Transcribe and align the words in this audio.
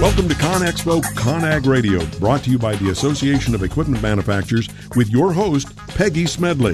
Welcome 0.00 0.30
to 0.30 0.34
ConExpo 0.34 1.02
ConAg 1.14 1.66
Radio, 1.66 2.02
brought 2.18 2.42
to 2.44 2.50
you 2.50 2.58
by 2.58 2.74
the 2.76 2.88
Association 2.88 3.54
of 3.54 3.62
Equipment 3.62 4.02
Manufacturers 4.02 4.66
with 4.96 5.10
your 5.10 5.30
host, 5.30 5.76
Peggy 5.88 6.24
Smedley. 6.24 6.72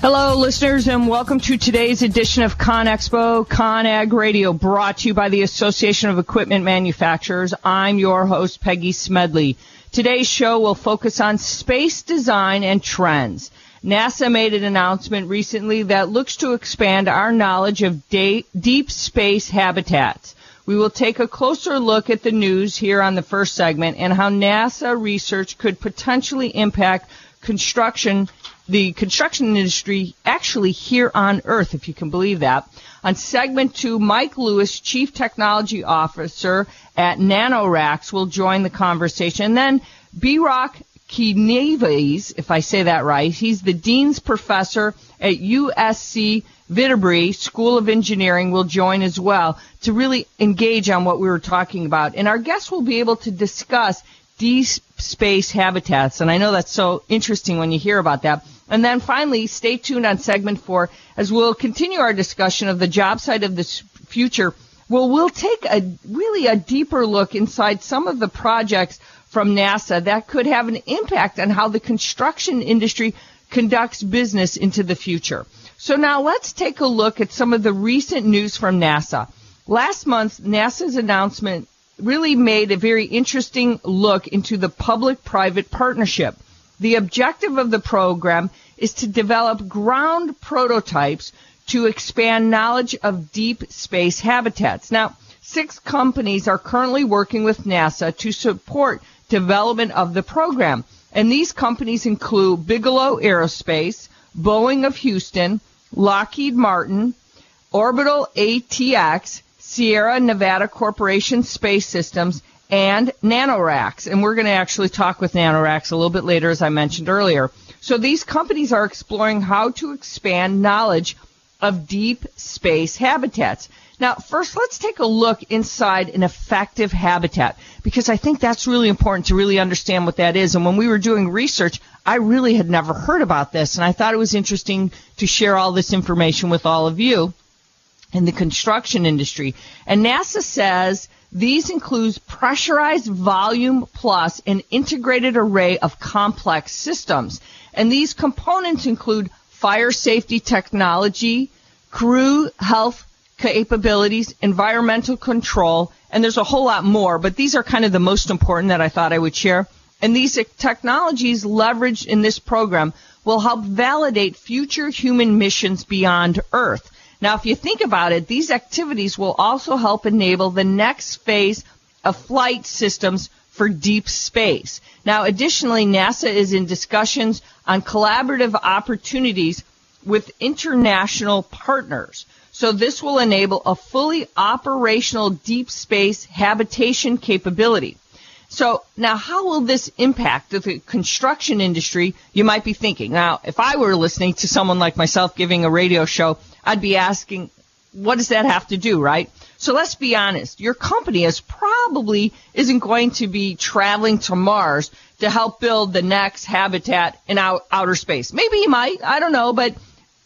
Hello, 0.00 0.36
listeners, 0.36 0.86
and 0.86 1.08
welcome 1.08 1.40
to 1.40 1.58
today's 1.58 2.02
edition 2.02 2.44
of 2.44 2.58
ConExpo 2.58 3.48
ConAg 3.48 4.12
Radio, 4.12 4.52
brought 4.52 4.98
to 4.98 5.08
you 5.08 5.14
by 5.14 5.30
the 5.30 5.42
Association 5.42 6.08
of 6.08 6.20
Equipment 6.20 6.64
Manufacturers. 6.64 7.54
I'm 7.64 7.98
your 7.98 8.24
host, 8.26 8.60
Peggy 8.60 8.92
Smedley. 8.92 9.56
Today's 9.90 10.28
show 10.28 10.60
will 10.60 10.76
focus 10.76 11.20
on 11.20 11.38
space 11.38 12.02
design 12.02 12.62
and 12.62 12.80
trends. 12.80 13.50
NASA 13.84 14.30
made 14.30 14.54
an 14.54 14.62
announcement 14.62 15.28
recently 15.28 15.82
that 15.84 16.08
looks 16.08 16.36
to 16.36 16.52
expand 16.52 17.08
our 17.08 17.32
knowledge 17.32 17.82
of 17.82 18.08
day, 18.08 18.44
deep 18.58 18.90
space 18.92 19.50
habitats. 19.50 20.36
We 20.66 20.76
will 20.76 20.90
take 20.90 21.18
a 21.18 21.26
closer 21.26 21.80
look 21.80 22.08
at 22.08 22.22
the 22.22 22.30
news 22.30 22.76
here 22.76 23.02
on 23.02 23.16
the 23.16 23.22
first 23.22 23.56
segment 23.56 23.96
and 23.98 24.12
how 24.12 24.30
NASA 24.30 25.00
research 25.00 25.58
could 25.58 25.80
potentially 25.80 26.54
impact 26.56 27.10
construction, 27.40 28.28
the 28.68 28.92
construction 28.92 29.56
industry 29.56 30.14
actually 30.24 30.70
here 30.70 31.10
on 31.12 31.42
Earth, 31.44 31.74
if 31.74 31.88
you 31.88 31.94
can 31.94 32.10
believe 32.10 32.40
that. 32.40 32.68
On 33.02 33.16
segment 33.16 33.74
two, 33.74 33.98
Mike 33.98 34.38
Lewis, 34.38 34.78
Chief 34.78 35.12
Technology 35.12 35.82
Officer 35.82 36.68
at 36.96 37.18
NanoRacks, 37.18 38.12
will 38.12 38.26
join 38.26 38.62
the 38.62 38.70
conversation. 38.70 39.46
And 39.46 39.56
then 39.56 39.80
Behrokh 40.16 40.80
Khoshnevis, 41.12 42.32
if 42.38 42.50
I 42.50 42.60
say 42.60 42.84
that 42.84 43.04
right. 43.04 43.30
He's 43.32 43.60
the 43.62 43.72
Dean's 43.74 44.18
Professor 44.18 44.94
at 45.20 45.34
USC 45.34 46.42
Viterbi 46.70 47.34
School 47.34 47.76
of 47.76 47.88
Engineering 47.88 48.50
will 48.50 48.64
join 48.64 49.02
as 49.02 49.20
well 49.20 49.58
to 49.82 49.92
really 49.92 50.26
engage 50.40 50.88
on 50.88 51.04
what 51.04 51.20
we 51.20 51.28
were 51.28 51.38
talking 51.38 51.84
about. 51.84 52.14
And 52.14 52.26
our 52.26 52.38
guests 52.38 52.70
will 52.70 52.80
be 52.82 53.00
able 53.00 53.16
to 53.16 53.30
discuss 53.30 54.02
deep 54.38 54.66
space 54.96 55.50
habitats. 55.50 56.20
And 56.20 56.30
I 56.30 56.38
know 56.38 56.52
that's 56.52 56.72
so 56.72 57.02
interesting 57.08 57.58
when 57.58 57.72
you 57.72 57.78
hear 57.78 57.98
about 57.98 58.22
that. 58.22 58.46
And 58.68 58.82
then 58.82 59.00
finally, 59.00 59.46
stay 59.48 59.76
tuned 59.76 60.06
on 60.06 60.18
segment 60.18 60.60
four 60.60 60.88
as 61.16 61.30
we'll 61.30 61.54
continue 61.54 61.98
our 61.98 62.14
discussion 62.14 62.68
of 62.68 62.78
the 62.78 62.88
job 62.88 63.20
site 63.20 63.44
of 63.44 63.54
the 63.54 63.64
future. 64.06 64.54
Well, 64.92 65.08
we'll 65.08 65.30
take 65.30 65.64
a 65.64 65.90
really 66.06 66.46
a 66.48 66.54
deeper 66.54 67.06
look 67.06 67.34
inside 67.34 67.82
some 67.82 68.06
of 68.08 68.18
the 68.18 68.28
projects 68.28 69.00
from 69.30 69.56
NASA 69.56 70.04
that 70.04 70.26
could 70.26 70.44
have 70.44 70.68
an 70.68 70.76
impact 70.84 71.40
on 71.40 71.48
how 71.48 71.68
the 71.68 71.80
construction 71.80 72.60
industry 72.60 73.14
conducts 73.48 74.02
business 74.02 74.58
into 74.58 74.82
the 74.82 74.94
future. 74.94 75.46
So 75.78 75.96
now 75.96 76.20
let's 76.20 76.52
take 76.52 76.80
a 76.80 76.86
look 76.86 77.22
at 77.22 77.32
some 77.32 77.54
of 77.54 77.62
the 77.62 77.72
recent 77.72 78.26
news 78.26 78.58
from 78.58 78.80
NASA. 78.80 79.32
Last 79.66 80.06
month, 80.06 80.38
NASA's 80.42 80.96
announcement 80.96 81.68
really 81.98 82.34
made 82.34 82.70
a 82.70 82.76
very 82.76 83.06
interesting 83.06 83.80
look 83.84 84.28
into 84.28 84.58
the 84.58 84.68
public-private 84.68 85.70
partnership. 85.70 86.36
The 86.80 86.96
objective 86.96 87.56
of 87.56 87.70
the 87.70 87.80
program 87.80 88.50
is 88.76 88.92
to 89.00 89.06
develop 89.06 89.66
ground 89.66 90.38
prototypes 90.42 91.32
to 91.68 91.86
expand 91.86 92.50
knowledge 92.50 92.94
of 93.02 93.32
deep 93.32 93.70
space 93.70 94.20
habitats. 94.20 94.90
Now, 94.90 95.16
six 95.40 95.78
companies 95.78 96.48
are 96.48 96.58
currently 96.58 97.04
working 97.04 97.44
with 97.44 97.64
NASA 97.64 98.16
to 98.18 98.32
support 98.32 99.02
development 99.28 99.92
of 99.92 100.14
the 100.14 100.22
program. 100.22 100.84
And 101.12 101.30
these 101.30 101.52
companies 101.52 102.06
include 102.06 102.66
Bigelow 102.66 103.18
Aerospace, 103.18 104.08
Boeing 104.38 104.86
of 104.86 104.96
Houston, 104.96 105.60
Lockheed 105.94 106.54
Martin, 106.54 107.14
Orbital 107.70 108.28
ATK, 108.34 109.42
Sierra 109.58 110.20
Nevada 110.20 110.68
Corporation 110.68 111.42
Space 111.42 111.86
Systems, 111.86 112.42
and 112.70 113.12
NanoRacks. 113.22 114.10
And 114.10 114.22
we're 114.22 114.34
going 114.34 114.46
to 114.46 114.52
actually 114.52 114.88
talk 114.88 115.20
with 115.20 115.34
NanoRacks 115.34 115.92
a 115.92 115.96
little 115.96 116.10
bit 116.10 116.24
later, 116.24 116.50
as 116.50 116.62
I 116.62 116.70
mentioned 116.70 117.08
earlier. 117.08 117.50
So 117.80 117.98
these 117.98 118.24
companies 118.24 118.72
are 118.72 118.84
exploring 118.84 119.42
how 119.42 119.70
to 119.72 119.92
expand 119.92 120.62
knowledge 120.62 121.16
of 121.62 121.86
deep 121.86 122.26
space 122.36 122.96
habitats. 122.96 123.68
Now, 124.00 124.16
first, 124.16 124.56
let's 124.56 124.78
take 124.78 124.98
a 124.98 125.06
look 125.06 125.44
inside 125.44 126.08
an 126.08 126.24
effective 126.24 126.90
habitat 126.90 127.56
because 127.84 128.08
I 128.08 128.16
think 128.16 128.40
that's 128.40 128.66
really 128.66 128.88
important 128.88 129.26
to 129.26 129.36
really 129.36 129.60
understand 129.60 130.04
what 130.04 130.16
that 130.16 130.36
is. 130.36 130.56
And 130.56 130.64
when 130.64 130.76
we 130.76 130.88
were 130.88 130.98
doing 130.98 131.30
research, 131.30 131.80
I 132.04 132.16
really 132.16 132.54
had 132.54 132.68
never 132.68 132.92
heard 132.92 133.22
about 133.22 133.52
this, 133.52 133.76
and 133.76 133.84
I 133.84 133.92
thought 133.92 134.12
it 134.12 134.18
was 134.18 134.34
interesting 134.34 134.90
to 135.18 135.26
share 135.26 135.56
all 135.56 135.70
this 135.70 135.92
information 135.92 136.50
with 136.50 136.66
all 136.66 136.88
of 136.88 136.98
you 136.98 137.32
in 138.12 138.24
the 138.24 138.32
construction 138.32 139.06
industry. 139.06 139.54
And 139.86 140.04
NASA 140.04 140.42
says 140.42 141.08
these 141.30 141.70
include 141.70 142.18
pressurized 142.26 143.06
volume 143.06 143.86
plus 143.94 144.42
an 144.46 144.62
integrated 144.70 145.36
array 145.36 145.78
of 145.78 146.00
complex 146.00 146.72
systems. 146.72 147.40
And 147.72 147.90
these 147.90 148.12
components 148.12 148.84
include 148.84 149.30
fire 149.62 149.92
safety 149.92 150.40
technology, 150.40 151.48
crew 151.92 152.50
health 152.58 153.06
capabilities, 153.38 154.34
environmental 154.42 155.16
control, 155.16 155.92
and 156.10 156.22
there's 156.22 156.36
a 156.36 156.50
whole 156.52 156.64
lot 156.64 156.82
more, 156.82 157.16
but 157.16 157.36
these 157.36 157.54
are 157.54 157.62
kind 157.62 157.84
of 157.84 157.92
the 157.92 158.00
most 158.00 158.28
important 158.28 158.70
that 158.70 158.80
I 158.80 158.88
thought 158.88 159.12
I 159.12 159.20
would 159.20 159.36
share. 159.36 159.68
And 160.02 160.16
these 160.16 160.36
technologies 160.58 161.44
leveraged 161.44 162.06
in 162.06 162.22
this 162.22 162.40
program 162.40 162.92
will 163.24 163.38
help 163.38 163.62
validate 163.62 164.34
future 164.34 164.88
human 164.88 165.38
missions 165.38 165.84
beyond 165.84 166.40
Earth. 166.52 166.90
Now, 167.20 167.36
if 167.36 167.46
you 167.46 167.54
think 167.54 167.84
about 167.84 168.10
it, 168.10 168.26
these 168.26 168.50
activities 168.50 169.16
will 169.16 169.36
also 169.38 169.76
help 169.76 170.06
enable 170.06 170.50
the 170.50 170.64
next 170.64 171.18
phase 171.18 171.62
of 172.02 172.16
flight 172.16 172.66
systems 172.66 173.30
for 173.52 173.68
deep 173.68 174.08
space. 174.08 174.80
Now, 175.04 175.24
additionally, 175.24 175.86
NASA 175.86 176.32
is 176.32 176.52
in 176.52 176.66
discussions 176.66 177.42
on 177.66 177.82
collaborative 177.82 178.54
opportunities 178.54 179.62
with 180.04 180.32
international 180.40 181.44
partners. 181.44 182.26
So 182.50 182.72
this 182.72 183.02
will 183.02 183.18
enable 183.18 183.62
a 183.64 183.74
fully 183.74 184.26
operational 184.36 185.30
deep 185.30 185.70
space 185.70 186.24
habitation 186.24 187.18
capability. 187.18 187.96
So 188.48 188.82
now 188.96 189.16
how 189.16 189.46
will 189.46 189.62
this 189.62 189.90
impact 189.96 190.50
the 190.50 190.80
construction 190.86 191.60
industry? 191.62 192.14
You 192.34 192.44
might 192.44 192.64
be 192.64 192.74
thinking. 192.74 193.12
Now, 193.12 193.40
if 193.44 193.58
I 193.58 193.76
were 193.76 193.96
listening 193.96 194.34
to 194.34 194.48
someone 194.48 194.78
like 194.78 194.96
myself 194.96 195.34
giving 195.34 195.64
a 195.64 195.70
radio 195.70 196.04
show, 196.04 196.36
I'd 196.62 196.82
be 196.82 196.96
asking, 196.96 197.50
what 197.92 198.18
does 198.18 198.28
that 198.28 198.44
have 198.44 198.66
to 198.68 198.76
do, 198.76 199.00
right? 199.00 199.30
So 199.62 199.74
let's 199.74 199.94
be 199.94 200.16
honest. 200.16 200.58
Your 200.58 200.74
company 200.74 201.22
is 201.22 201.38
probably 201.38 202.32
isn't 202.52 202.80
going 202.80 203.12
to 203.12 203.28
be 203.28 203.54
traveling 203.54 204.18
to 204.26 204.34
Mars 204.34 204.90
to 205.20 205.30
help 205.30 205.60
build 205.60 205.92
the 205.92 206.02
next 206.02 206.46
habitat 206.46 207.16
in 207.28 207.38
out, 207.38 207.64
outer 207.70 207.94
space. 207.94 208.32
Maybe 208.32 208.56
you 208.56 208.68
might. 208.68 209.04
I 209.04 209.20
don't 209.20 209.30
know, 209.30 209.52
but 209.52 209.76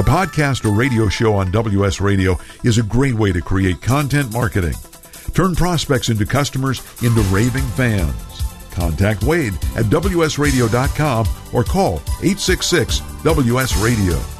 A 0.00 0.02
podcast 0.02 0.64
or 0.64 0.72
radio 0.72 1.10
show 1.10 1.34
on 1.34 1.50
WS 1.50 2.00
Radio 2.00 2.38
is 2.64 2.78
a 2.78 2.82
great 2.82 3.12
way 3.12 3.32
to 3.32 3.42
create 3.42 3.82
content 3.82 4.32
marketing. 4.32 4.72
Turn 5.34 5.54
prospects 5.54 6.08
into 6.08 6.24
customers 6.24 6.80
into 7.02 7.20
raving 7.24 7.66
fans. 7.76 8.14
Contact 8.70 9.22
Wade 9.24 9.52
at 9.76 9.84
WSRadio.com 9.92 11.26
or 11.52 11.64
call 11.64 11.96
866 12.22 13.00
WS 13.24 13.76
Radio. 13.76 14.39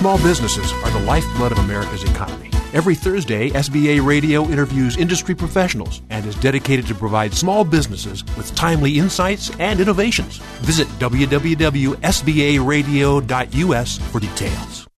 Small 0.00 0.16
businesses 0.22 0.72
are 0.72 0.90
the 0.92 1.00
lifeblood 1.00 1.52
of 1.52 1.58
America's 1.58 2.04
economy. 2.04 2.48
Every 2.72 2.94
Thursday, 2.94 3.50
SBA 3.50 4.02
Radio 4.02 4.44
interviews 4.44 4.96
industry 4.96 5.34
professionals 5.34 6.00
and 6.08 6.24
is 6.24 6.34
dedicated 6.36 6.86
to 6.86 6.94
provide 6.94 7.34
small 7.34 7.64
businesses 7.64 8.24
with 8.34 8.54
timely 8.54 8.98
insights 8.98 9.54
and 9.58 9.78
innovations. 9.78 10.38
Visit 10.62 10.88
www.sbaradio.us 11.00 13.98
for 14.10 14.20
details. 14.20 14.86